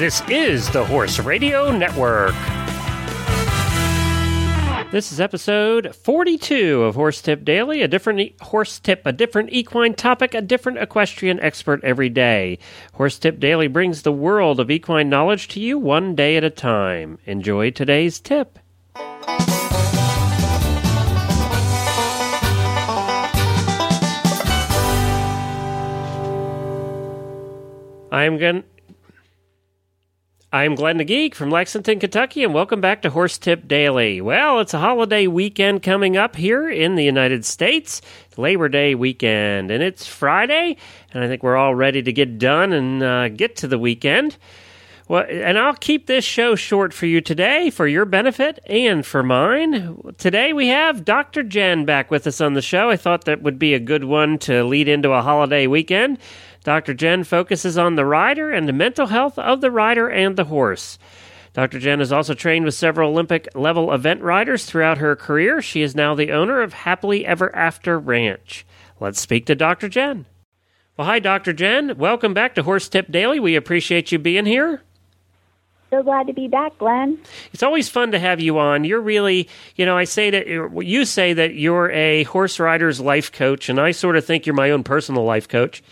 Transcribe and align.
This 0.00 0.22
is 0.30 0.70
the 0.70 0.82
Horse 0.82 1.18
Radio 1.18 1.70
Network. 1.70 2.34
This 4.90 5.12
is 5.12 5.20
episode 5.20 5.94
42 5.94 6.84
of 6.84 6.94
Horse 6.94 7.20
Tip 7.20 7.44
Daily, 7.44 7.82
a 7.82 7.86
different 7.86 8.32
horse 8.40 8.78
tip, 8.78 9.02
a 9.04 9.12
different 9.12 9.52
equine 9.52 9.92
topic, 9.92 10.32
a 10.32 10.40
different 10.40 10.78
equestrian 10.78 11.38
expert 11.40 11.84
every 11.84 12.08
day. 12.08 12.58
Horse 12.94 13.18
Tip 13.18 13.38
Daily 13.38 13.68
brings 13.68 14.00
the 14.00 14.10
world 14.10 14.58
of 14.58 14.70
equine 14.70 15.10
knowledge 15.10 15.48
to 15.48 15.60
you 15.60 15.78
one 15.78 16.14
day 16.14 16.38
at 16.38 16.44
a 16.44 16.48
time. 16.48 17.18
Enjoy 17.26 17.68
today's 17.70 18.20
tip. 18.20 18.58
I'm 28.10 28.38
going 28.38 28.64
I'm 30.52 30.74
Glenn 30.74 30.96
the 30.96 31.04
Geek 31.04 31.36
from 31.36 31.52
Lexington, 31.52 32.00
Kentucky, 32.00 32.42
and 32.42 32.52
welcome 32.52 32.80
back 32.80 33.02
to 33.02 33.10
Horse 33.10 33.38
Tip 33.38 33.68
Daily. 33.68 34.20
Well, 34.20 34.58
it's 34.58 34.74
a 34.74 34.80
holiday 34.80 35.28
weekend 35.28 35.84
coming 35.84 36.16
up 36.16 36.34
here 36.34 36.68
in 36.68 36.96
the 36.96 37.04
United 37.04 37.44
States, 37.44 38.02
Labor 38.36 38.68
Day 38.68 38.96
weekend, 38.96 39.70
and 39.70 39.80
it's 39.80 40.08
Friday, 40.08 40.76
and 41.14 41.22
I 41.22 41.28
think 41.28 41.44
we're 41.44 41.54
all 41.54 41.76
ready 41.76 42.02
to 42.02 42.12
get 42.12 42.40
done 42.40 42.72
and 42.72 43.00
uh, 43.00 43.28
get 43.28 43.54
to 43.58 43.68
the 43.68 43.78
weekend. 43.78 44.38
Well, 45.06 45.24
and 45.28 45.56
I'll 45.56 45.74
keep 45.74 46.06
this 46.06 46.24
show 46.24 46.56
short 46.56 46.92
for 46.92 47.06
you 47.06 47.20
today 47.20 47.70
for 47.70 47.86
your 47.86 48.04
benefit 48.04 48.58
and 48.66 49.06
for 49.06 49.22
mine. 49.22 50.14
Today 50.18 50.52
we 50.52 50.66
have 50.68 51.04
Dr. 51.04 51.44
Jenn 51.44 51.84
back 51.84 52.10
with 52.10 52.26
us 52.26 52.40
on 52.40 52.54
the 52.54 52.62
show. 52.62 52.90
I 52.90 52.96
thought 52.96 53.24
that 53.24 53.42
would 53.42 53.58
be 53.58 53.74
a 53.74 53.80
good 53.80 54.04
one 54.04 54.38
to 54.40 54.64
lead 54.64 54.88
into 54.88 55.10
a 55.10 55.22
holiday 55.22 55.68
weekend. 55.68 56.18
Dr. 56.62 56.92
Jenn 56.92 57.24
focuses 57.24 57.78
on 57.78 57.94
the 57.94 58.04
rider 58.04 58.50
and 58.50 58.68
the 58.68 58.72
mental 58.72 59.06
health 59.06 59.38
of 59.38 59.60
the 59.60 59.70
rider 59.70 60.08
and 60.08 60.36
the 60.36 60.44
horse. 60.44 60.98
Dr. 61.52 61.78
Jenn 61.80 61.98
has 61.98 62.12
also 62.12 62.34
trained 62.34 62.64
with 62.64 62.74
several 62.74 63.10
Olympic 63.10 63.48
level 63.54 63.92
event 63.92 64.20
riders 64.22 64.64
throughout 64.64 64.98
her 64.98 65.16
career. 65.16 65.60
She 65.60 65.82
is 65.82 65.96
now 65.96 66.14
the 66.14 66.30
owner 66.30 66.60
of 66.60 66.72
Happily 66.72 67.26
Ever 67.26 67.54
After 67.56 67.98
Ranch. 67.98 68.64
Let's 69.00 69.20
speak 69.20 69.46
to 69.46 69.54
Dr. 69.54 69.88
Jenn. 69.88 70.26
Well, 70.96 71.06
hi, 71.06 71.18
Dr. 71.18 71.52
Jenn. 71.52 71.96
Welcome 71.96 72.34
back 72.34 72.54
to 72.54 72.62
Horse 72.62 72.88
Tip 72.88 73.10
Daily. 73.10 73.40
We 73.40 73.56
appreciate 73.56 74.12
you 74.12 74.18
being 74.18 74.46
here. 74.46 74.82
So 75.88 76.04
glad 76.04 76.28
to 76.28 76.32
be 76.32 76.46
back, 76.46 76.78
Glenn. 76.78 77.18
It's 77.52 77.64
always 77.64 77.88
fun 77.88 78.12
to 78.12 78.18
have 78.18 78.38
you 78.38 78.58
on. 78.58 78.84
You're 78.84 79.00
really, 79.00 79.48
you 79.74 79.84
know, 79.84 79.96
I 79.96 80.04
say 80.04 80.30
that 80.30 80.46
you 80.46 81.04
say 81.04 81.32
that 81.32 81.54
you're 81.54 81.90
a 81.90 82.22
horse 82.24 82.60
rider's 82.60 83.00
life 83.00 83.32
coach, 83.32 83.68
and 83.68 83.80
I 83.80 83.90
sort 83.90 84.14
of 84.14 84.24
think 84.24 84.46
you're 84.46 84.54
my 84.54 84.70
own 84.70 84.84
personal 84.84 85.24
life 85.24 85.48
coach 85.48 85.82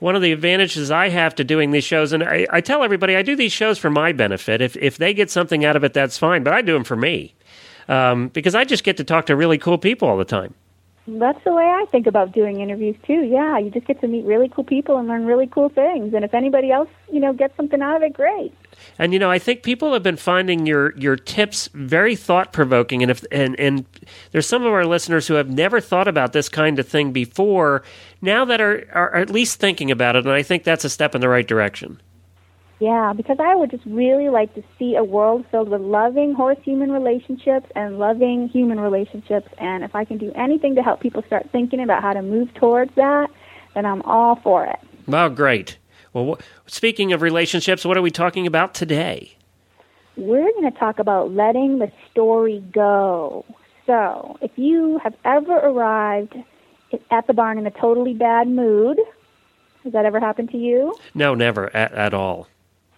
one 0.00 0.16
of 0.16 0.22
the 0.22 0.32
advantages 0.32 0.90
I 0.90 1.10
have 1.10 1.34
to 1.36 1.44
doing 1.44 1.70
these 1.70 1.84
shows, 1.84 2.12
and 2.12 2.24
I, 2.24 2.46
I 2.50 2.60
tell 2.60 2.82
everybody 2.82 3.16
I 3.16 3.22
do 3.22 3.36
these 3.36 3.52
shows 3.52 3.78
for 3.78 3.90
my 3.90 4.12
benefit. 4.12 4.60
If 4.60 4.76
if 4.76 4.98
they 4.98 5.14
get 5.14 5.30
something 5.30 5.64
out 5.64 5.76
of 5.76 5.84
it, 5.84 5.92
that's 5.92 6.18
fine. 6.18 6.42
But 6.42 6.52
I 6.52 6.62
do 6.62 6.72
them 6.72 6.84
for 6.84 6.96
me 6.96 7.34
um, 7.88 8.28
because 8.28 8.54
I 8.54 8.64
just 8.64 8.82
get 8.82 8.96
to 8.96 9.04
talk 9.04 9.26
to 9.26 9.36
really 9.36 9.58
cool 9.58 9.78
people 9.78 10.08
all 10.08 10.16
the 10.16 10.24
time. 10.24 10.54
That's 11.18 11.42
the 11.44 11.52
way 11.52 11.64
I 11.64 11.86
think 11.90 12.06
about 12.06 12.32
doing 12.32 12.60
interviews 12.60 12.96
too. 13.06 13.22
Yeah, 13.24 13.58
you 13.58 13.70
just 13.70 13.86
get 13.86 14.00
to 14.00 14.06
meet 14.06 14.24
really 14.24 14.48
cool 14.48 14.64
people 14.64 14.96
and 14.96 15.08
learn 15.08 15.26
really 15.26 15.46
cool 15.46 15.68
things. 15.68 16.14
And 16.14 16.24
if 16.24 16.34
anybody 16.34 16.70
else, 16.70 16.88
you 17.12 17.20
know, 17.20 17.32
gets 17.32 17.56
something 17.56 17.82
out 17.82 17.96
of 17.96 18.02
it, 18.02 18.12
great. 18.12 18.54
And 18.98 19.12
you 19.12 19.18
know, 19.18 19.30
I 19.30 19.38
think 19.38 19.62
people 19.62 19.92
have 19.92 20.02
been 20.02 20.16
finding 20.16 20.66
your 20.66 20.96
your 20.96 21.16
tips 21.16 21.68
very 21.74 22.14
thought 22.14 22.52
provoking. 22.52 23.02
And 23.02 23.10
if 23.10 23.24
and 23.32 23.58
and 23.58 23.84
there's 24.30 24.46
some 24.46 24.62
of 24.62 24.72
our 24.72 24.84
listeners 24.84 25.26
who 25.26 25.34
have 25.34 25.50
never 25.50 25.80
thought 25.80 26.06
about 26.06 26.32
this 26.32 26.48
kind 26.48 26.78
of 26.78 26.86
thing 26.86 27.12
before, 27.12 27.82
now 28.20 28.44
that 28.44 28.60
are 28.60 28.86
are 28.92 29.16
at 29.16 29.30
least 29.30 29.58
thinking 29.58 29.90
about 29.90 30.16
it. 30.16 30.24
And 30.24 30.34
I 30.34 30.42
think 30.42 30.64
that's 30.64 30.84
a 30.84 30.90
step 30.90 31.14
in 31.14 31.20
the 31.20 31.28
right 31.28 31.46
direction. 31.46 32.00
Yeah, 32.80 33.12
because 33.14 33.36
I 33.38 33.54
would 33.54 33.70
just 33.70 33.84
really 33.84 34.30
like 34.30 34.54
to 34.54 34.62
see 34.78 34.96
a 34.96 35.04
world 35.04 35.44
filled 35.50 35.68
with 35.68 35.82
loving 35.82 36.32
horse 36.32 36.56
human 36.62 36.90
relationships 36.90 37.70
and 37.76 37.98
loving 37.98 38.48
human 38.48 38.80
relationships. 38.80 39.48
And 39.58 39.84
if 39.84 39.94
I 39.94 40.06
can 40.06 40.16
do 40.16 40.32
anything 40.34 40.74
to 40.76 40.82
help 40.82 41.00
people 41.00 41.22
start 41.26 41.50
thinking 41.52 41.82
about 41.82 42.02
how 42.02 42.14
to 42.14 42.22
move 42.22 42.52
towards 42.54 42.94
that, 42.94 43.28
then 43.74 43.84
I'm 43.84 44.00
all 44.02 44.36
for 44.36 44.64
it. 44.64 44.78
Well, 45.06 45.28
great. 45.28 45.76
Well, 46.14 46.38
speaking 46.66 47.12
of 47.12 47.20
relationships, 47.20 47.84
what 47.84 47.98
are 47.98 48.02
we 48.02 48.10
talking 48.10 48.46
about 48.46 48.72
today? 48.72 49.36
We're 50.16 50.50
going 50.50 50.72
to 50.72 50.78
talk 50.78 50.98
about 50.98 51.32
letting 51.32 51.80
the 51.80 51.92
story 52.10 52.64
go. 52.72 53.44
So, 53.84 54.38
if 54.40 54.52
you 54.56 54.98
have 55.04 55.14
ever 55.26 55.52
arrived 55.52 56.34
at 57.10 57.26
the 57.26 57.34
barn 57.34 57.58
in 57.58 57.66
a 57.66 57.70
totally 57.70 58.14
bad 58.14 58.48
mood, 58.48 58.98
has 59.84 59.92
that 59.92 60.06
ever 60.06 60.18
happened 60.18 60.50
to 60.52 60.56
you? 60.56 60.94
No, 61.12 61.34
never 61.34 61.74
at, 61.76 61.92
at 61.92 62.14
all 62.14 62.48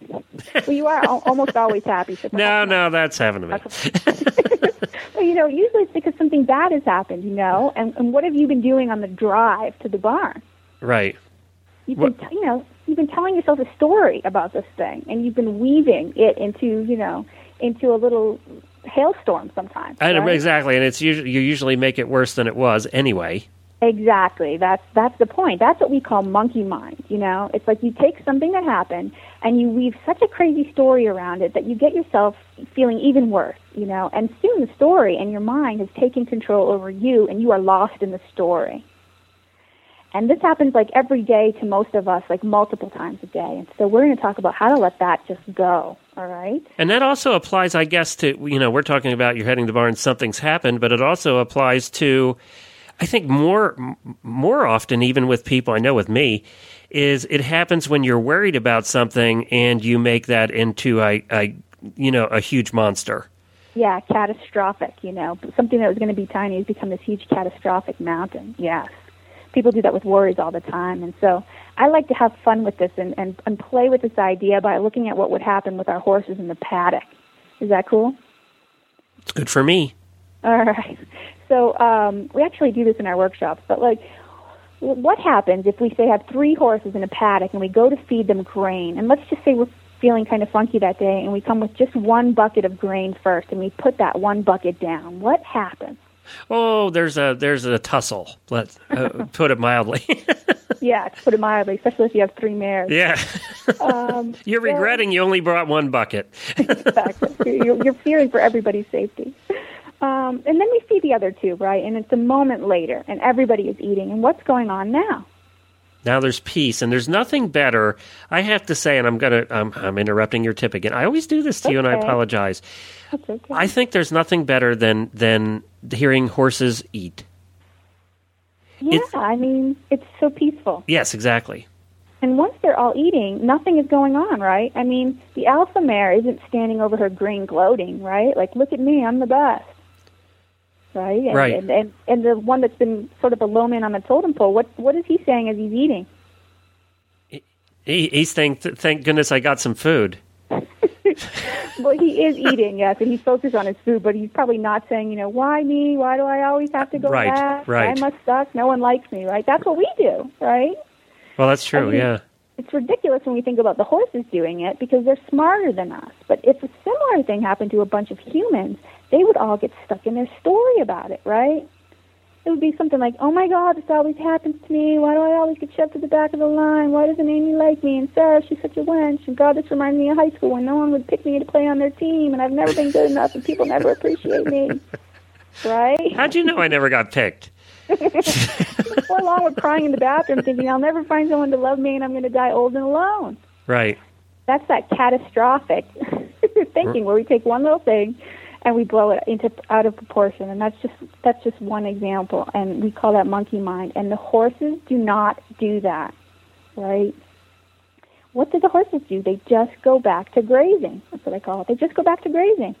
well, 0.09 0.23
you 0.67 0.87
are 0.87 1.05
almost 1.05 1.55
always 1.55 1.83
happy. 1.83 2.15
So 2.15 2.29
no, 2.33 2.65
no, 2.65 2.89
that's 2.89 3.17
happened 3.17 3.49
to 3.49 3.57
me. 3.57 4.71
well, 5.13 5.23
you 5.23 5.33
know, 5.33 5.47
usually 5.47 5.83
it's 5.83 5.93
because 5.93 6.13
something 6.17 6.43
bad 6.45 6.71
has 6.71 6.83
happened, 6.83 7.23
you 7.23 7.31
know. 7.31 7.73
And, 7.75 7.95
and 7.97 8.13
what 8.13 8.23
have 8.23 8.35
you 8.35 8.47
been 8.47 8.61
doing 8.61 8.89
on 8.89 9.01
the 9.01 9.07
drive 9.07 9.77
to 9.79 9.89
the 9.89 9.97
barn? 9.97 10.41
Right. 10.81 11.15
You've 11.85 11.99
been, 11.99 12.13
what? 12.13 12.31
you 12.31 12.45
know, 12.45 12.65
you've 12.85 12.97
been 12.97 13.07
telling 13.07 13.35
yourself 13.35 13.59
a 13.59 13.75
story 13.75 14.21
about 14.25 14.53
this 14.53 14.65
thing, 14.77 15.05
and 15.09 15.25
you've 15.25 15.35
been 15.35 15.59
weaving 15.59 16.13
it 16.15 16.37
into, 16.37 16.83
you 16.83 16.97
know, 16.97 17.25
into 17.59 17.93
a 17.93 17.97
little 17.97 18.39
hailstorm 18.85 19.51
sometimes. 19.55 19.97
Right? 20.01 20.15
Exactly, 20.29 20.75
and 20.75 20.83
it's 20.83 21.01
usually 21.01 21.31
you 21.31 21.39
usually 21.39 21.75
make 21.75 21.99
it 21.99 22.07
worse 22.07 22.35
than 22.35 22.47
it 22.47 22.55
was 22.55 22.87
anyway. 22.93 23.45
Exactly. 23.83 24.55
That's 24.55 24.81
that's 24.95 25.17
the 25.19 25.25
point. 25.25 25.59
That's 25.59 25.79
what 25.81 25.91
we 25.91 25.99
call 25.99 26.23
monkey 26.23 26.63
mind. 26.63 27.03
You 27.09 27.17
know, 27.17 27.51
it's 27.53 27.67
like 27.67 27.83
you 27.83 27.91
take 27.91 28.23
something 28.23 28.53
that 28.53 28.63
happened 28.63 29.11
and 29.41 29.59
you 29.59 29.67
weave 29.67 29.93
such 30.05 30.21
a 30.21 30.27
crazy 30.27 30.71
story 30.71 31.05
around 31.05 31.41
it 31.41 31.53
that 31.53 31.65
you 31.65 31.75
get 31.75 31.93
yourself 31.93 32.35
feeling 32.73 32.99
even 32.99 33.29
worse. 33.29 33.59
You 33.75 33.85
know, 33.85 34.09
and 34.13 34.33
soon 34.41 34.65
the 34.65 34.73
story 34.73 35.17
and 35.17 35.31
your 35.31 35.41
mind 35.41 35.81
has 35.81 35.89
taken 35.99 36.25
control 36.25 36.71
over 36.71 36.89
you, 36.89 37.27
and 37.27 37.41
you 37.41 37.51
are 37.51 37.59
lost 37.59 38.01
in 38.01 38.11
the 38.11 38.21
story. 38.31 38.85
And 40.13 40.29
this 40.29 40.41
happens 40.41 40.73
like 40.73 40.89
every 40.93 41.23
day 41.23 41.51
to 41.59 41.65
most 41.65 41.93
of 41.93 42.07
us, 42.07 42.23
like 42.29 42.43
multiple 42.43 42.89
times 42.91 43.19
a 43.23 43.25
day. 43.25 43.39
And 43.39 43.67
so 43.77 43.87
we're 43.87 44.05
going 44.05 44.15
to 44.15 44.21
talk 44.21 44.37
about 44.37 44.53
how 44.53 44.69
to 44.73 44.79
let 44.79 44.99
that 44.99 45.27
just 45.27 45.41
go. 45.53 45.97
All 46.15 46.27
right. 46.27 46.61
And 46.77 46.89
that 46.89 47.01
also 47.01 47.33
applies, 47.33 47.75
I 47.75 47.83
guess, 47.83 48.15
to 48.17 48.37
you 48.47 48.59
know 48.59 48.71
we're 48.71 48.83
talking 48.83 49.11
about 49.11 49.35
you're 49.35 49.45
heading 49.45 49.65
to 49.65 49.71
the 49.71 49.73
barn, 49.73 49.97
something's 49.97 50.39
happened, 50.39 50.79
but 50.79 50.93
it 50.93 51.01
also 51.01 51.39
applies 51.39 51.89
to 51.91 52.37
I 52.99 53.05
think 53.05 53.27
more 53.27 53.75
more 54.23 54.65
often, 54.65 55.03
even 55.03 55.27
with 55.27 55.43
people 55.45 55.73
I 55.73 55.79
know 55.79 55.93
with 55.93 56.09
me, 56.09 56.43
is 56.89 57.25
it 57.29 57.41
happens 57.41 57.89
when 57.89 58.03
you're 58.03 58.19
worried 58.19 58.55
about 58.55 58.85
something 58.85 59.45
and 59.47 59.83
you 59.83 59.99
make 59.99 60.27
that 60.27 60.51
into 60.51 61.01
a, 61.01 61.25
a 61.31 61.55
you 61.95 62.11
know 62.11 62.25
a 62.25 62.39
huge 62.39 62.73
monster. 62.73 63.27
Yeah, 63.75 63.99
catastrophic. 64.01 64.95
You 65.01 65.11
know, 65.11 65.39
something 65.55 65.79
that 65.79 65.87
was 65.87 65.97
going 65.97 66.09
to 66.09 66.15
be 66.15 66.27
tiny 66.27 66.57
has 66.57 66.65
become 66.65 66.89
this 66.89 67.01
huge 67.01 67.27
catastrophic 67.29 67.99
mountain. 67.99 68.55
Yes, 68.57 68.89
people 69.53 69.71
do 69.71 69.81
that 69.81 69.93
with 69.93 70.05
worries 70.05 70.37
all 70.37 70.51
the 70.51 70.61
time, 70.61 71.03
and 71.03 71.13
so 71.19 71.43
I 71.77 71.87
like 71.87 72.07
to 72.09 72.13
have 72.13 72.35
fun 72.43 72.63
with 72.63 72.77
this 72.77 72.91
and, 72.97 73.15
and, 73.17 73.41
and 73.45 73.57
play 73.57 73.89
with 73.89 74.01
this 74.01 74.17
idea 74.17 74.61
by 74.61 74.77
looking 74.77 75.09
at 75.09 75.17
what 75.17 75.31
would 75.31 75.41
happen 75.41 75.77
with 75.77 75.89
our 75.89 75.99
horses 75.99 76.37
in 76.37 76.47
the 76.47 76.55
paddock. 76.55 77.03
Is 77.59 77.69
that 77.69 77.87
cool? 77.87 78.15
It's 79.23 79.31
good 79.31 79.49
for 79.49 79.63
me. 79.63 79.95
All 80.43 80.63
right. 80.65 80.97
So 81.47 81.77
um, 81.77 82.29
we 82.33 82.43
actually 82.43 82.71
do 82.71 82.83
this 82.83 82.97
in 82.97 83.07
our 83.07 83.17
workshops. 83.17 83.61
But 83.67 83.81
like, 83.81 84.01
what 84.79 85.19
happens 85.19 85.65
if 85.65 85.79
we 85.79 85.93
say 85.95 86.07
have 86.07 86.25
three 86.29 86.55
horses 86.55 86.95
in 86.95 87.03
a 87.03 87.07
paddock 87.07 87.53
and 87.53 87.61
we 87.61 87.69
go 87.69 87.89
to 87.89 87.95
feed 87.95 88.27
them 88.27 88.43
grain? 88.43 88.97
And 88.97 89.07
let's 89.07 89.27
just 89.29 89.43
say 89.45 89.53
we're 89.53 89.67
feeling 90.01 90.25
kind 90.25 90.43
of 90.43 90.49
funky 90.49 90.79
that 90.79 90.99
day 90.99 91.21
and 91.21 91.31
we 91.31 91.39
come 91.39 91.61
with 91.61 91.73
just 91.75 91.95
one 91.95 92.33
bucket 92.33 92.65
of 92.65 92.77
grain 92.77 93.15
first 93.23 93.47
and 93.51 93.59
we 93.59 93.69
put 93.69 93.97
that 93.99 94.19
one 94.19 94.41
bucket 94.41 94.79
down. 94.79 95.21
What 95.21 95.41
happens? 95.43 95.97
Oh, 96.49 96.89
there's 96.89 97.17
a 97.17 97.35
there's 97.37 97.65
a 97.65 97.79
tussle. 97.79 98.29
Let's 98.49 98.79
uh, 98.89 99.25
put 99.33 99.51
it 99.51 99.59
mildly. 99.59 100.03
yeah, 100.81 101.09
put 101.23 101.33
it 101.33 101.39
mildly, 101.39 101.75
especially 101.75 102.05
if 102.05 102.15
you 102.15 102.21
have 102.21 102.33
three 102.35 102.53
mares. 102.53 102.89
Yeah, 102.91 103.19
um, 103.81 104.35
you're 104.45 104.61
regretting 104.61 105.11
you 105.11 105.21
only 105.21 105.39
brought 105.41 105.67
one 105.67 105.89
bucket. 105.89 106.33
exactly, 106.57 107.57
you're, 107.57 107.83
you're 107.83 107.93
fearing 107.93 108.29
for 108.29 108.39
everybody's 108.39 108.85
safety. 108.91 109.33
Um, 110.03 110.43
and 110.45 110.59
then 110.59 110.67
we 110.69 110.83
see 110.89 110.99
the 110.99 111.13
other 111.13 111.31
two, 111.31 111.55
right? 111.55 111.81
And 111.81 111.95
it's 111.95 112.11
a 112.11 112.17
moment 112.17 112.67
later, 112.67 113.05
and 113.07 113.21
everybody 113.21 113.69
is 113.69 113.79
eating. 113.79 114.11
And 114.11 114.21
what's 114.21 114.43
going 114.43 114.69
on 114.69 114.91
now? 114.91 115.25
Now 116.03 116.19
there's 116.19 116.41
peace, 116.41 116.81
and 116.81 116.91
there's 116.91 117.07
nothing 117.07 117.47
better. 117.47 117.95
I 118.29 118.41
have 118.41 118.65
to 118.65 118.75
say, 118.75 118.97
and 118.97 119.07
I'm 119.07 119.17
gonna, 119.17 119.45
I'm, 119.49 119.71
I'm 119.77 119.97
interrupting 119.97 120.43
your 120.43 120.51
tip 120.51 120.73
again. 120.73 120.91
I 120.91 121.05
always 121.05 121.25
do 121.25 121.41
this 121.41 121.61
to 121.61 121.69
okay. 121.69 121.73
you, 121.73 121.79
and 121.79 121.87
I 121.87 121.93
apologize. 121.93 122.61
Okay. 123.13 123.39
I 123.49 123.67
think 123.67 123.91
there's 123.91 124.11
nothing 124.11 124.43
better 124.43 124.75
than 124.75 125.09
than 125.13 125.63
hearing 125.93 126.27
horses 126.27 126.83
eat. 126.91 127.23
Yeah, 128.81 128.99
it's, 128.99 129.15
I 129.15 129.37
mean, 129.37 129.77
it's 129.89 130.05
so 130.19 130.29
peaceful. 130.29 130.83
Yes, 130.85 131.13
exactly. 131.13 131.65
And 132.21 132.37
once 132.37 132.55
they're 132.61 132.77
all 132.77 132.91
eating, 132.97 133.45
nothing 133.45 133.77
is 133.77 133.87
going 133.87 134.17
on, 134.17 134.41
right? 134.41 134.73
I 134.75 134.83
mean, 134.83 135.21
the 135.35 135.45
alpha 135.45 135.79
mare 135.79 136.11
isn't 136.11 136.41
standing 136.49 136.81
over 136.81 136.97
her 136.97 137.09
green 137.09 137.45
gloating, 137.45 138.03
right? 138.03 138.35
Like, 138.35 138.53
look 138.55 138.73
at 138.73 138.81
me, 138.81 139.05
I'm 139.05 139.19
the 139.19 139.27
best 139.27 139.63
right? 140.93 141.21
And, 141.23 141.35
right. 141.35 141.53
And, 141.55 141.69
and, 141.71 141.93
and 142.07 142.25
the 142.25 142.37
one 142.37 142.61
that's 142.61 142.75
been 142.77 143.09
sort 143.21 143.33
of 143.33 143.41
a 143.41 143.45
low 143.45 143.67
man 143.67 143.83
on 143.83 143.91
the 143.93 143.99
totem 144.01 144.33
pole, 144.33 144.53
what 144.53 144.67
what 144.77 144.95
is 144.95 145.05
he 145.05 145.21
saying 145.25 145.49
as 145.49 145.57
he's 145.57 145.73
eating? 145.73 146.05
He, 147.85 148.07
he's 148.09 148.31
saying, 148.31 148.55
"Thank 148.57 149.03
goodness 149.03 149.31
I 149.31 149.39
got 149.39 149.59
some 149.59 149.75
food." 149.75 150.17
well, 150.49 151.97
he 151.99 152.23
is 152.25 152.37
eating, 152.37 152.79
yes, 152.79 152.97
and 152.99 153.09
he's 153.11 153.21
focused 153.21 153.55
on 153.55 153.65
his 153.65 153.75
food, 153.83 154.01
but 154.03 154.15
he's 154.15 154.29
probably 154.31 154.57
not 154.57 154.87
saying, 154.87 155.09
you 155.11 155.17
know, 155.17 155.27
why 155.29 155.63
me? 155.63 155.97
Why 155.97 156.15
do 156.17 156.23
I 156.23 156.43
always 156.43 156.71
have 156.71 156.89
to 156.91 156.99
go 156.99 157.09
Right, 157.09 157.33
back? 157.33 157.67
right. 157.67 157.97
I 157.97 157.99
must 157.99 158.15
suck. 158.25 158.53
No 158.55 158.67
one 158.67 158.79
likes 158.79 159.11
me, 159.11 159.25
right? 159.25 159.45
That's 159.45 159.65
what 159.65 159.75
we 159.77 159.87
do, 159.97 160.31
right? 160.39 160.75
Well, 161.37 161.49
that's 161.49 161.65
true. 161.65 161.87
I 161.87 161.91
mean- 161.91 161.95
Yeah. 161.95 162.19
It's 162.57 162.71
ridiculous 162.71 163.21
when 163.25 163.35
we 163.35 163.41
think 163.41 163.59
about 163.59 163.77
the 163.77 163.83
horses 163.83 164.23
doing 164.31 164.61
it 164.61 164.79
because 164.79 165.05
they're 165.05 165.17
smarter 165.29 165.71
than 165.71 165.91
us. 165.91 166.11
But 166.27 166.39
if 166.43 166.61
a 166.61 166.69
similar 166.83 167.23
thing 167.23 167.41
happened 167.41 167.71
to 167.71 167.81
a 167.81 167.85
bunch 167.85 168.11
of 168.11 168.19
humans, 168.19 168.77
they 169.11 169.23
would 169.23 169.37
all 169.37 169.57
get 169.57 169.71
stuck 169.85 170.05
in 170.05 170.15
their 170.15 170.29
story 170.39 170.79
about 170.79 171.11
it, 171.11 171.21
right? 171.25 171.67
It 172.45 172.49
would 172.49 172.59
be 172.59 172.75
something 172.77 172.99
like, 172.99 173.15
"Oh 173.19 173.31
my 173.31 173.47
God, 173.47 173.77
this 173.77 173.85
always 173.89 174.17
happens 174.17 174.55
to 174.67 174.73
me. 174.73 174.99
Why 174.99 175.13
do 175.13 175.21
I 175.21 175.33
always 175.35 175.57
get 175.57 175.73
shoved 175.73 175.93
to 175.93 175.99
the 175.99 176.07
back 176.07 176.33
of 176.33 176.39
the 176.39 176.47
line? 176.47 176.91
Why 176.91 177.07
doesn't 177.07 177.27
Amy 177.27 177.53
like 177.53 177.81
me? 177.83 177.97
And 177.99 178.09
Sarah, 178.13 178.45
she's 178.45 178.61
such 178.61 178.75
a 178.75 178.81
wench. 178.83 179.25
And 179.27 179.37
God, 179.37 179.55
this 179.55 179.71
reminds 179.71 179.97
me 179.97 180.09
of 180.09 180.17
high 180.17 180.31
school 180.31 180.51
when 180.51 180.65
no 180.65 180.75
one 180.75 180.91
would 180.91 181.07
pick 181.07 181.25
me 181.25 181.39
to 181.39 181.45
play 181.45 181.67
on 181.67 181.79
their 181.79 181.89
team, 181.89 182.33
and 182.33 182.41
I've 182.41 182.51
never 182.51 182.73
been 182.73 182.91
good 182.91 183.09
enough, 183.09 183.33
and 183.33 183.43
people 183.43 183.65
never 183.65 183.91
appreciate 183.91 184.45
me." 184.45 184.79
Right? 185.63 186.15
How'd 186.15 186.33
you 186.33 186.43
know 186.43 186.57
I 186.57 186.67
never 186.67 186.89
got 186.89 187.11
picked? 187.11 187.51
Or 187.89 189.19
along 189.19 189.43
with 189.43 189.55
crying 189.57 189.85
in 189.85 189.91
the 189.91 189.97
bathroom, 189.97 190.41
thinking, 190.43 190.69
"I'll 190.69 190.79
never 190.79 191.03
find 191.03 191.29
someone 191.29 191.51
to 191.51 191.57
love 191.57 191.79
me, 191.79 191.95
and 191.95 192.03
I'm 192.03 192.11
going 192.11 192.23
to 192.23 192.29
die 192.29 192.51
old 192.51 192.75
and 192.75 192.83
alone." 192.83 193.37
Right. 193.65 193.97
that's 194.45 194.67
that 194.67 194.89
catastrophic 194.89 195.85
thinking 196.73 197.05
where 197.05 197.15
we 197.15 197.23
take 197.23 197.45
one 197.45 197.63
little 197.63 197.79
thing 197.79 198.13
and 198.63 198.75
we 198.75 198.83
blow 198.83 199.11
it 199.11 199.23
into 199.25 199.49
out 199.69 199.85
of 199.85 199.95
proportion. 199.95 200.49
And 200.49 200.59
that's 200.59 200.75
just 200.81 200.93
that's 201.23 201.41
just 201.43 201.61
one 201.61 201.85
example. 201.85 202.49
And 202.53 202.83
we 202.83 202.91
call 202.91 203.13
that 203.13 203.25
monkey 203.25 203.59
mind. 203.59 203.93
And 203.95 204.11
the 204.11 204.17
horses 204.17 204.79
do 204.87 204.97
not 204.97 205.41
do 205.59 205.79
that 205.81 206.13
right? 206.75 207.13
What 208.33 208.51
do 208.51 208.59
the 208.59 208.69
horses 208.69 209.01
do? 209.07 209.21
They 209.21 209.39
just 209.47 209.71
go 209.83 209.99
back 209.99 210.33
to 210.33 210.41
grazing. 210.41 211.01
That's 211.11 211.25
what 211.25 211.35
i 211.35 211.39
call 211.39 211.61
it. 211.61 211.67
They 211.67 211.75
just 211.75 211.93
go 211.93 212.03
back 212.03 212.23
to 212.23 212.29
grazing 212.29 212.75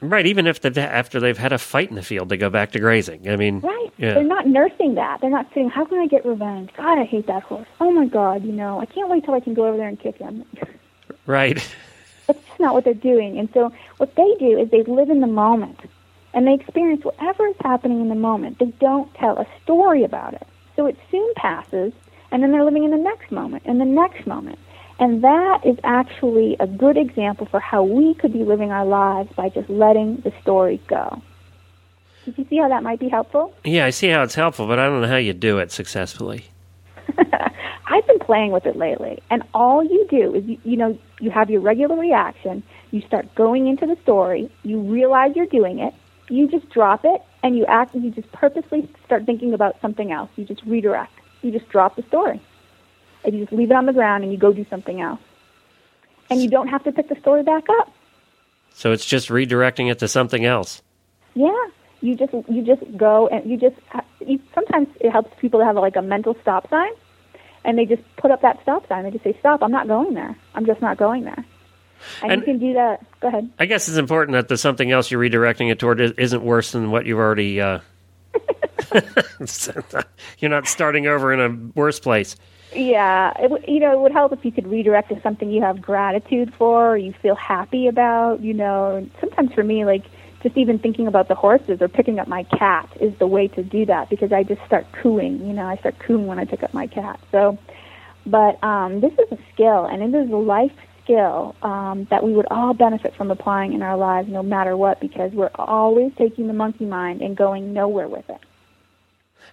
Right. 0.00 0.26
Even 0.26 0.46
if 0.46 0.60
they've, 0.60 0.76
after 0.78 1.20
they've 1.20 1.36
had 1.36 1.52
a 1.52 1.58
fight 1.58 1.90
in 1.90 1.94
the 1.96 2.02
field, 2.02 2.28
they 2.30 2.36
go 2.36 2.50
back 2.50 2.72
to 2.72 2.78
grazing. 2.80 3.28
I 3.28 3.36
mean, 3.36 3.60
right 3.60 3.92
Yeah. 3.98 4.14
they're 4.14 4.24
not 4.24 4.46
nursing 4.46 4.94
that 4.94 5.20
they're 5.20 5.28
not 5.30 5.46
saying 5.54 5.68
how 5.68 5.84
can 5.84 5.98
i 5.98 6.06
get 6.06 6.24
revenge 6.24 6.70
god 6.76 6.98
i 6.98 7.04
hate 7.04 7.26
that 7.26 7.42
horse 7.42 7.66
oh 7.80 7.90
my 7.90 8.06
god 8.06 8.42
you 8.44 8.52
know 8.52 8.80
i 8.80 8.86
can't 8.86 9.10
wait 9.10 9.24
till 9.24 9.34
i 9.34 9.40
can 9.40 9.52
go 9.52 9.66
over 9.66 9.76
there 9.76 9.88
and 9.88 10.00
kick 10.00 10.16
him 10.16 10.44
Right. 11.26 11.56
That's 12.26 12.42
just 12.46 12.60
not 12.60 12.74
what 12.74 12.84
they're 12.84 12.94
doing. 12.94 13.38
And 13.38 13.48
so 13.52 13.72
what 13.98 14.14
they 14.14 14.34
do 14.38 14.58
is 14.58 14.70
they 14.70 14.82
live 14.84 15.10
in 15.10 15.20
the 15.20 15.26
moment 15.26 15.78
and 16.32 16.46
they 16.46 16.54
experience 16.54 17.04
whatever 17.04 17.46
is 17.48 17.56
happening 17.60 18.00
in 18.00 18.08
the 18.08 18.14
moment. 18.14 18.58
They 18.58 18.72
don't 18.80 19.12
tell 19.14 19.36
a 19.38 19.46
story 19.62 20.02
about 20.04 20.34
it. 20.34 20.46
So 20.76 20.86
it 20.86 20.96
soon 21.10 21.28
passes 21.36 21.92
and 22.30 22.42
then 22.42 22.52
they're 22.52 22.64
living 22.64 22.84
in 22.84 22.90
the 22.90 22.96
next 22.96 23.30
moment 23.32 23.64
and 23.66 23.80
the 23.80 23.84
next 23.84 24.26
moment. 24.26 24.58
And 25.00 25.24
that 25.24 25.64
is 25.64 25.78
actually 25.82 26.56
a 26.60 26.66
good 26.66 26.98
example 26.98 27.46
for 27.46 27.58
how 27.58 27.82
we 27.82 28.12
could 28.14 28.34
be 28.34 28.44
living 28.44 28.70
our 28.70 28.84
lives 28.84 29.32
by 29.34 29.48
just 29.48 29.70
letting 29.70 30.16
the 30.16 30.32
story 30.42 30.78
go. 30.88 31.22
Did 32.26 32.36
you 32.36 32.46
see 32.50 32.58
how 32.58 32.68
that 32.68 32.82
might 32.82 33.00
be 33.00 33.08
helpful? 33.08 33.54
Yeah, 33.64 33.86
I 33.86 33.90
see 33.90 34.08
how 34.08 34.22
it's 34.22 34.34
helpful, 34.34 34.66
but 34.66 34.78
I 34.78 34.86
don't 34.86 35.00
know 35.00 35.08
how 35.08 35.16
you 35.16 35.32
do 35.32 35.58
it 35.58 35.72
successfully. 35.72 36.44
I've 37.86 38.06
been 38.06 38.18
playing 38.18 38.52
with 38.52 38.66
it 38.66 38.76
lately, 38.76 39.22
and 39.30 39.42
all 39.54 39.82
you 39.82 40.06
do 40.10 40.34
is 40.34 40.44
you, 40.44 40.58
you 40.64 40.76
know 40.76 40.98
you 41.18 41.30
have 41.30 41.50
your 41.50 41.62
regular 41.62 41.96
reaction. 41.96 42.62
You 42.90 43.00
start 43.00 43.34
going 43.34 43.68
into 43.68 43.86
the 43.86 43.96
story. 44.02 44.52
You 44.64 44.80
realize 44.80 45.32
you're 45.34 45.46
doing 45.46 45.78
it. 45.78 45.94
You 46.28 46.46
just 46.46 46.68
drop 46.68 47.04
it, 47.04 47.22
and 47.42 47.56
you 47.56 47.64
act. 47.66 47.94
You 47.94 48.10
just 48.10 48.30
purposely 48.32 48.88
start 49.06 49.24
thinking 49.24 49.54
about 49.54 49.80
something 49.80 50.12
else. 50.12 50.30
You 50.36 50.44
just 50.44 50.62
redirect. 50.64 51.12
You 51.40 51.50
just 51.50 51.68
drop 51.70 51.96
the 51.96 52.02
story, 52.02 52.40
and 53.24 53.34
you 53.34 53.40
just 53.44 53.52
leave 53.52 53.70
it 53.70 53.74
on 53.74 53.86
the 53.86 53.92
ground, 53.92 54.24
and 54.24 54.32
you 54.32 54.38
go 54.38 54.52
do 54.52 54.64
something 54.70 55.00
else. 55.00 55.20
And 56.30 56.40
you 56.40 56.48
don't 56.48 56.68
have 56.68 56.84
to 56.84 56.92
pick 56.92 57.08
the 57.08 57.16
story 57.20 57.42
back 57.42 57.64
up. 57.80 57.92
So 58.74 58.92
it's 58.92 59.04
just 59.04 59.28
redirecting 59.28 59.90
it 59.90 59.98
to 59.98 60.08
something 60.08 60.44
else. 60.44 60.80
Yeah, 61.34 61.52
you 62.00 62.14
just 62.16 62.32
you 62.48 62.62
just 62.64 62.82
go 62.96 63.28
and 63.28 63.48
you 63.50 63.56
just 63.56 63.76
you, 64.20 64.40
sometimes 64.54 64.88
it 65.00 65.10
helps 65.10 65.32
people 65.40 65.60
to 65.60 65.66
have 65.66 65.76
like 65.76 65.96
a 65.96 66.02
mental 66.02 66.36
stop 66.40 66.68
sign, 66.70 66.90
and 67.64 67.76
they 67.76 67.84
just 67.84 68.02
put 68.16 68.30
up 68.30 68.42
that 68.42 68.60
stop 68.62 68.86
sign. 68.88 69.04
They 69.04 69.10
just 69.10 69.24
say, 69.24 69.36
"Stop! 69.40 69.62
I'm 69.62 69.72
not 69.72 69.86
going 69.88 70.14
there. 70.14 70.36
I'm 70.54 70.66
just 70.66 70.80
not 70.80 70.96
going 70.96 71.24
there." 71.24 71.44
And, 72.22 72.32
And- 72.32 72.40
you 72.40 72.46
can 72.46 72.58
do 72.58 72.72
that. 72.74 73.04
Go 73.20 73.28
ahead. 73.28 73.50
I 73.58 73.66
guess 73.66 73.88
it's 73.88 73.98
important 73.98 74.34
that 74.34 74.48
the 74.48 74.56
something 74.56 74.90
else 74.90 75.10
you're 75.10 75.20
redirecting 75.20 75.70
it 75.70 75.78
toward 75.78 76.00
is- 76.00 76.12
isn't 76.12 76.42
worse 76.42 76.72
than 76.72 76.90
what 76.90 77.06
you've 77.06 77.18
already. 77.18 77.60
Uh, 77.60 77.80
you're 80.38 80.50
not 80.50 80.66
starting 80.66 81.06
over 81.06 81.32
in 81.32 81.40
a 81.40 81.78
worse 81.78 82.00
place. 82.00 82.36
Yeah, 82.72 83.32
it 83.42 83.50
would 83.50 83.64
you 83.66 83.80
know 83.80 83.92
it 83.92 84.00
would 84.00 84.12
help 84.12 84.32
if 84.32 84.44
you 84.44 84.52
could 84.52 84.66
redirect 84.66 85.08
to 85.08 85.20
something 85.22 85.50
you 85.50 85.60
have 85.62 85.82
gratitude 85.82 86.52
for, 86.56 86.92
or 86.92 86.96
you 86.96 87.12
feel 87.20 87.34
happy 87.34 87.88
about. 87.88 88.40
You 88.40 88.54
know, 88.54 88.96
and 88.96 89.10
sometimes 89.20 89.52
for 89.54 89.64
me, 89.64 89.84
like 89.84 90.04
just 90.42 90.56
even 90.56 90.78
thinking 90.78 91.06
about 91.08 91.28
the 91.28 91.34
horses 91.34 91.78
or 91.82 91.88
picking 91.88 92.18
up 92.20 92.28
my 92.28 92.44
cat 92.44 92.88
is 93.00 93.12
the 93.18 93.26
way 93.26 93.48
to 93.48 93.62
do 93.64 93.86
that 93.86 94.08
because 94.08 94.32
I 94.32 94.44
just 94.44 94.64
start 94.66 94.86
cooing. 95.02 95.44
You 95.46 95.52
know, 95.52 95.66
I 95.66 95.76
start 95.76 95.98
cooing 95.98 96.26
when 96.26 96.38
I 96.38 96.44
pick 96.44 96.62
up 96.62 96.72
my 96.72 96.86
cat. 96.86 97.18
So, 97.32 97.58
but 98.24 98.62
um, 98.62 99.00
this 99.00 99.12
is 99.14 99.32
a 99.32 99.38
skill, 99.52 99.86
and 99.86 100.02
it 100.02 100.16
is 100.16 100.30
a 100.30 100.36
life 100.36 100.72
skill 101.02 101.56
um, 101.62 102.06
that 102.10 102.22
we 102.22 102.32
would 102.32 102.46
all 102.52 102.72
benefit 102.74 103.14
from 103.16 103.32
applying 103.32 103.72
in 103.72 103.82
our 103.82 103.96
lives, 103.96 104.28
no 104.28 104.44
matter 104.44 104.76
what, 104.76 105.00
because 105.00 105.32
we're 105.32 105.50
always 105.56 106.12
taking 106.16 106.46
the 106.46 106.52
monkey 106.52 106.84
mind 106.84 107.20
and 107.20 107.36
going 107.36 107.72
nowhere 107.72 108.08
with 108.08 108.28
it. 108.30 108.40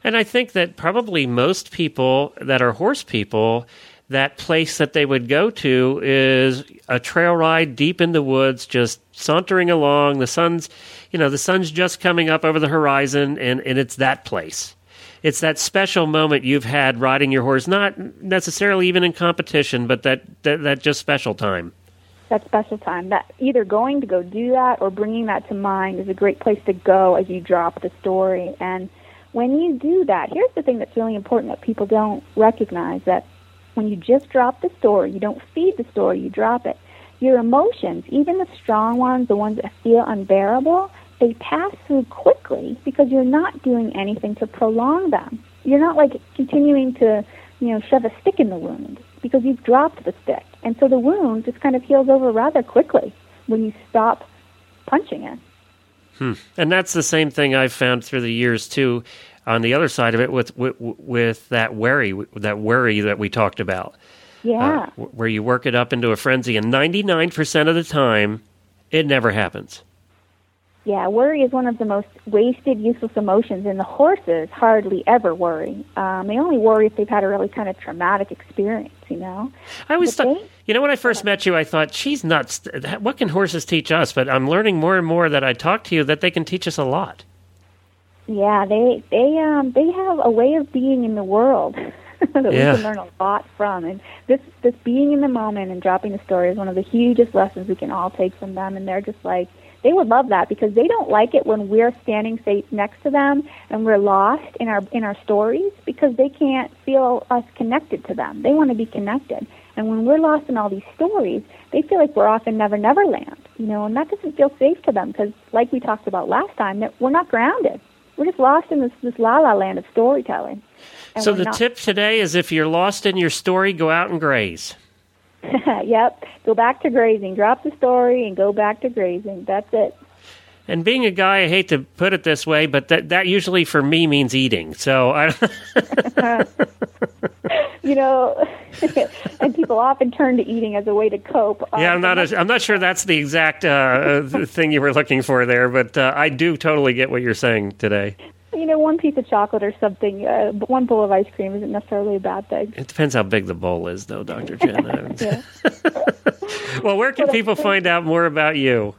And 0.03 0.15
I 0.15 0.23
think 0.23 0.53
that 0.53 0.77
probably 0.77 1.27
most 1.27 1.71
people 1.71 2.33
that 2.41 2.61
are 2.61 2.71
horse 2.71 3.03
people, 3.03 3.67
that 4.09 4.37
place 4.37 4.77
that 4.77 4.93
they 4.93 5.05
would 5.05 5.27
go 5.27 5.49
to 5.49 5.99
is 6.03 6.63
a 6.87 6.99
trail 6.99 7.35
ride 7.35 7.75
deep 7.75 7.99
in 7.99 8.13
the 8.13 8.21
woods, 8.23 8.65
just 8.65 9.01
sauntering 9.11 9.69
along. 9.69 10.19
The 10.19 10.27
sun's, 10.27 10.69
you 11.11 11.19
know, 11.19 11.29
the 11.29 11.37
sun's 11.37 11.71
just 11.71 11.99
coming 11.99 12.29
up 12.29 12.45
over 12.45 12.59
the 12.59 12.69
horizon, 12.69 13.37
and, 13.37 13.59
and 13.61 13.77
it's 13.77 13.95
that 13.95 14.23
place. 14.23 14.75
It's 15.23 15.41
that 15.41 15.57
special 15.57 16.05
moment 16.05 16.45
you've 16.45 16.63
had 16.63 17.01
riding 17.01 17.31
your 17.31 17.43
horse, 17.43 17.67
not 17.67 17.97
necessarily 18.21 18.87
even 18.87 19.03
in 19.03 19.13
competition, 19.13 19.87
but 19.87 20.03
that, 20.03 20.21
that, 20.43 20.61
that 20.61 20.79
just 20.79 20.99
special 20.99 21.33
time. 21.33 21.73
that 22.29 22.45
special 22.45 22.77
time. 22.77 23.09
That 23.09 23.31
either 23.39 23.65
going 23.65 24.01
to 24.01 24.07
go 24.07 24.21
do 24.23 24.51
that 24.51 24.81
or 24.81 24.89
bringing 24.89 25.25
that 25.25 25.47
to 25.49 25.55
mind 25.55 25.99
is 25.99 26.07
a 26.07 26.13
great 26.13 26.39
place 26.39 26.61
to 26.65 26.73
go 26.73 27.15
as 27.15 27.27
you 27.29 27.41
drop 27.41 27.81
the 27.81 27.91
story. 27.99 28.55
And 28.59 28.89
when 29.31 29.59
you 29.59 29.77
do 29.77 30.05
that, 30.05 30.31
here's 30.31 30.53
the 30.55 30.61
thing 30.61 30.79
that's 30.79 30.95
really 30.95 31.15
important 31.15 31.51
that 31.51 31.61
people 31.61 31.85
don't 31.85 32.23
recognize 32.35 33.01
that 33.05 33.25
when 33.73 33.87
you 33.87 33.95
just 33.95 34.29
drop 34.29 34.61
the 34.61 34.69
story, 34.79 35.11
you 35.11 35.19
don't 35.19 35.41
feed 35.53 35.75
the 35.77 35.85
story, 35.91 36.19
you 36.19 36.29
drop 36.29 36.65
it. 36.65 36.77
Your 37.19 37.39
emotions, 37.39 38.05
even 38.09 38.37
the 38.37 38.47
strong 38.61 38.97
ones, 38.97 39.27
the 39.27 39.35
ones 39.35 39.57
that 39.61 39.71
feel 39.83 40.03
unbearable, 40.05 40.91
they 41.19 41.33
pass 41.35 41.73
through 41.85 42.05
quickly 42.05 42.79
because 42.85 43.09
you're 43.09 43.23
not 43.23 43.61
doing 43.63 43.95
anything 43.95 44.35
to 44.35 44.47
prolong 44.47 45.09
them. 45.09 45.43
You're 45.63 45.79
not 45.79 45.95
like 45.95 46.21
continuing 46.35 46.93
to, 46.95 47.25
you 47.59 47.67
know, 47.69 47.81
shove 47.81 48.05
a 48.05 48.11
stick 48.21 48.39
in 48.39 48.49
the 48.49 48.57
wound 48.57 48.99
because 49.21 49.43
you've 49.43 49.63
dropped 49.63 50.03
the 50.05 50.13
stick. 50.23 50.45
And 50.63 50.75
so 50.79 50.87
the 50.87 50.99
wound 50.99 51.45
just 51.45 51.59
kind 51.59 51.75
of 51.75 51.83
heals 51.83 52.07
over 52.09 52.31
rather 52.31 52.61
quickly 52.61 53.13
when 53.47 53.63
you 53.63 53.73
stop 53.89 54.23
punching 54.85 55.23
it. 55.23 55.39
And 56.19 56.71
that's 56.71 56.93
the 56.93 57.03
same 57.03 57.29
thing 57.31 57.55
I've 57.55 57.73
found 57.73 58.03
through 58.03 58.21
the 58.21 58.33
years 58.33 58.67
too. 58.67 59.03
On 59.45 59.61
the 59.61 59.73
other 59.75 59.87
side 59.87 60.13
of 60.13 60.19
it, 60.19 60.31
with 60.31 60.55
with, 60.57 60.75
with 60.79 61.47
that 61.49 61.73
worry, 61.73 62.13
that 62.35 62.59
worry 62.59 62.99
that 63.01 63.17
we 63.17 63.29
talked 63.29 63.59
about, 63.61 63.95
Yeah. 64.43 64.87
uh, 64.97 65.01
where 65.01 65.27
you 65.27 65.41
work 65.41 65.65
it 65.65 65.73
up 65.73 65.93
into 65.93 66.11
a 66.11 66.17
frenzy, 66.17 66.57
and 66.57 66.69
ninety 66.69 67.01
nine 67.01 67.29
percent 67.29 67.69
of 67.69 67.75
the 67.75 67.83
time, 67.83 68.43
it 68.91 69.05
never 69.05 69.31
happens. 69.31 69.83
Yeah, 70.87 71.09
worry 71.09 71.41
is 71.41 71.51
one 71.51 71.67
of 71.67 71.77
the 71.79 71.83
most 71.83 72.07
wasted, 72.27 72.79
useless 72.79 73.11
emotions, 73.17 73.65
and 73.65 73.77
the 73.77 73.83
horses 73.83 74.47
hardly 74.51 75.03
ever 75.05 75.35
worry. 75.35 75.85
Um, 75.97 76.27
they 76.27 76.39
only 76.39 76.57
worry 76.57 76.85
if 76.85 76.95
they've 76.95 77.09
had 77.09 77.25
a 77.25 77.27
really 77.27 77.49
kind 77.49 77.67
of 77.67 77.77
traumatic 77.77 78.31
experience, 78.31 78.93
you 79.09 79.17
know? 79.17 79.51
I 79.89 79.95
always 79.95 80.15
But 80.15 80.23
thought, 80.23 80.37
they- 80.37 80.47
you 80.65 80.73
know, 80.73 80.81
when 80.81 80.89
I 80.89 80.95
first 80.95 81.25
met 81.25 81.45
you, 81.45 81.57
I 81.57 81.65
thought, 81.65 81.93
she's 81.93 82.23
nuts. 82.23 82.61
What 83.01 83.17
can 83.17 83.27
horses 83.27 83.65
teach 83.65 83.91
us? 83.91 84.13
But 84.13 84.29
I'm 84.29 84.49
learning 84.49 84.77
more 84.77 84.97
and 84.97 85.05
more 85.05 85.27
that 85.27 85.43
I 85.43 85.51
talk 85.51 85.83
to 85.85 85.95
you 85.95 86.05
that 86.05 86.21
they 86.21 86.31
can 86.31 86.45
teach 86.45 86.69
us 86.69 86.77
a 86.77 86.85
lot. 86.85 87.25
Yeah, 88.27 88.65
they 88.65 89.03
they 89.11 89.37
um 89.39 89.71
they 89.73 89.91
have 89.91 90.19
a 90.23 90.29
way 90.31 90.53
of 90.55 90.71
being 90.71 91.03
in 91.03 91.15
the 91.15 91.23
world 91.23 91.75
that 92.33 92.33
Yeah. 92.53 92.71
we 92.71 92.77
can 92.77 92.83
learn 92.83 92.97
a 92.97 93.07
lot 93.23 93.45
from. 93.57 93.83
And 93.83 93.99
this 94.27 94.39
this 94.61 94.75
being 94.85 95.11
in 95.11 95.19
the 95.19 95.27
moment 95.27 95.69
and 95.71 95.81
dropping 95.81 96.13
the 96.13 96.19
story 96.25 96.49
is 96.49 96.57
one 96.57 96.67
of 96.69 96.75
the 96.75 96.81
hugest 96.81 97.35
lessons 97.35 97.67
we 97.67 97.75
can 97.75 97.91
all 97.91 98.09
take 98.09 98.33
from 98.35 98.53
them. 98.55 98.77
And 98.77 98.87
they're 98.87 99.01
just 99.01 99.23
like 99.23 99.47
they 99.83 99.93
would 99.93 100.07
love 100.07 100.29
that 100.29 100.49
because 100.49 100.73
they 100.73 100.87
don't 100.87 101.09
like 101.09 101.33
it 101.33 101.45
when 101.45 101.69
we're 101.69 101.93
standing 102.03 102.39
say, 102.43 102.63
next 102.71 103.01
to 103.03 103.09
them 103.09 103.47
and 103.69 103.85
we're 103.85 103.97
lost 103.97 104.55
in 104.59 104.67
our 104.67 104.83
in 104.91 105.03
our 105.03 105.15
stories 105.23 105.71
because 105.85 106.15
they 106.15 106.29
can't 106.29 106.71
feel 106.85 107.25
us 107.29 107.43
connected 107.55 108.03
to 108.05 108.13
them. 108.13 108.41
They 108.41 108.53
want 108.53 108.69
to 108.69 108.75
be 108.75 108.85
connected. 108.85 109.47
And 109.75 109.89
when 109.89 110.05
we're 110.05 110.17
lost 110.17 110.49
in 110.49 110.57
all 110.57 110.69
these 110.69 110.83
stories, 110.95 111.43
they 111.71 111.83
feel 111.83 111.99
like 111.99 112.15
we're 112.15 112.27
off 112.27 112.47
in 112.47 112.57
Never 112.57 112.77
Never 112.77 113.05
Land, 113.05 113.47
you 113.57 113.67
know, 113.67 113.85
and 113.85 113.95
that 113.95 114.09
doesn't 114.09 114.35
feel 114.35 114.51
safe 114.57 114.81
to 114.83 114.91
them 114.91 115.11
because, 115.11 115.31
like 115.51 115.71
we 115.71 115.79
talked 115.79 116.07
about 116.07 116.27
last 116.27 116.55
time, 116.57 116.79
that 116.79 116.99
we're 116.99 117.11
not 117.11 117.29
grounded. 117.29 117.79
We're 118.17 118.25
just 118.25 118.39
lost 118.39 118.71
in 118.71 118.81
this 118.81 118.91
this 119.03 119.19
la 119.19 119.37
la 119.37 119.53
land 119.53 119.77
of 119.77 119.85
storytelling. 119.91 120.63
So 121.19 121.33
the 121.33 121.45
not- 121.45 121.53
tip 121.53 121.75
today 121.75 122.19
is 122.19 122.33
if 122.33 122.51
you're 122.51 122.67
lost 122.67 123.05
in 123.05 123.17
your 123.17 123.29
story, 123.29 123.73
go 123.73 123.91
out 123.91 124.09
and 124.09 124.19
graze. 124.19 124.73
yep. 125.85 126.23
Go 126.45 126.53
back 126.53 126.81
to 126.81 126.89
grazing. 126.89 127.35
Drop 127.35 127.63
the 127.63 127.71
story 127.77 128.27
and 128.27 128.35
go 128.35 128.51
back 128.53 128.81
to 128.81 128.89
grazing. 128.89 129.45
That's 129.45 129.69
it. 129.73 129.95
And 130.69 130.83
being 130.83 131.05
a 131.05 131.11
guy, 131.11 131.43
I 131.43 131.47
hate 131.47 131.69
to 131.69 131.79
put 131.79 132.11
it 132.11 132.23
this 132.23 132.45
way, 132.45 132.65
but 132.65 132.89
that 132.89 133.09
that 133.09 133.27
usually 133.27 133.63
for 133.63 133.81
me 133.81 134.05
means 134.05 134.35
eating. 134.35 134.73
So 134.73 135.11
I. 135.11 135.33
you 137.87 137.95
know, 137.95 138.45
and 139.39 139.55
people 139.55 139.79
often 139.79 140.11
turn 140.11 140.35
to 140.37 140.43
eating 140.43 140.75
as 140.75 140.85
a 140.87 140.93
way 140.93 141.07
to 141.07 141.17
cope. 141.17 141.63
Yeah, 141.77 141.93
I'm 141.93 142.01
not. 142.01 142.17
A, 142.17 142.37
I'm 142.37 142.47
not 142.47 142.61
sure 142.61 142.77
that's 142.77 143.05
the 143.05 143.17
exact 143.17 143.63
uh, 143.63 144.23
thing 144.45 144.73
you 144.73 144.81
were 144.81 144.93
looking 144.93 145.21
for 145.21 145.45
there, 145.45 145.69
but 145.69 145.97
uh, 145.97 146.13
I 146.15 146.27
do 146.29 146.57
totally 146.57 146.93
get 146.93 147.09
what 147.09 147.21
you're 147.21 147.33
saying 147.33 147.73
today. 147.73 148.17
You 148.57 148.65
know, 148.65 148.79
one 148.79 148.97
piece 148.97 149.15
of 149.17 149.27
chocolate 149.27 149.61
or 149.61 149.73
something, 149.79 150.25
uh, 150.25 150.51
one 150.51 150.85
bowl 150.85 151.03
of 151.03 151.11
ice 151.11 151.27
cream 151.35 151.55
isn't 151.55 151.71
necessarily 151.71 152.15
a 152.15 152.19
bad 152.19 152.49
thing. 152.49 152.73
It 152.75 152.87
depends 152.87 153.13
how 153.13 153.21
big 153.23 153.45
the 153.45 153.53
bowl 153.53 153.87
is, 153.87 154.07
though, 154.07 154.23
Dr. 154.23 154.55
Jenn. 154.55 154.83
well, 156.83 156.97
where 156.97 157.11
can 157.11 157.27
people 157.29 157.55
find 157.55 157.85
out 157.85 158.03
more 158.03 158.25
about 158.25 158.57
you? 158.57 158.95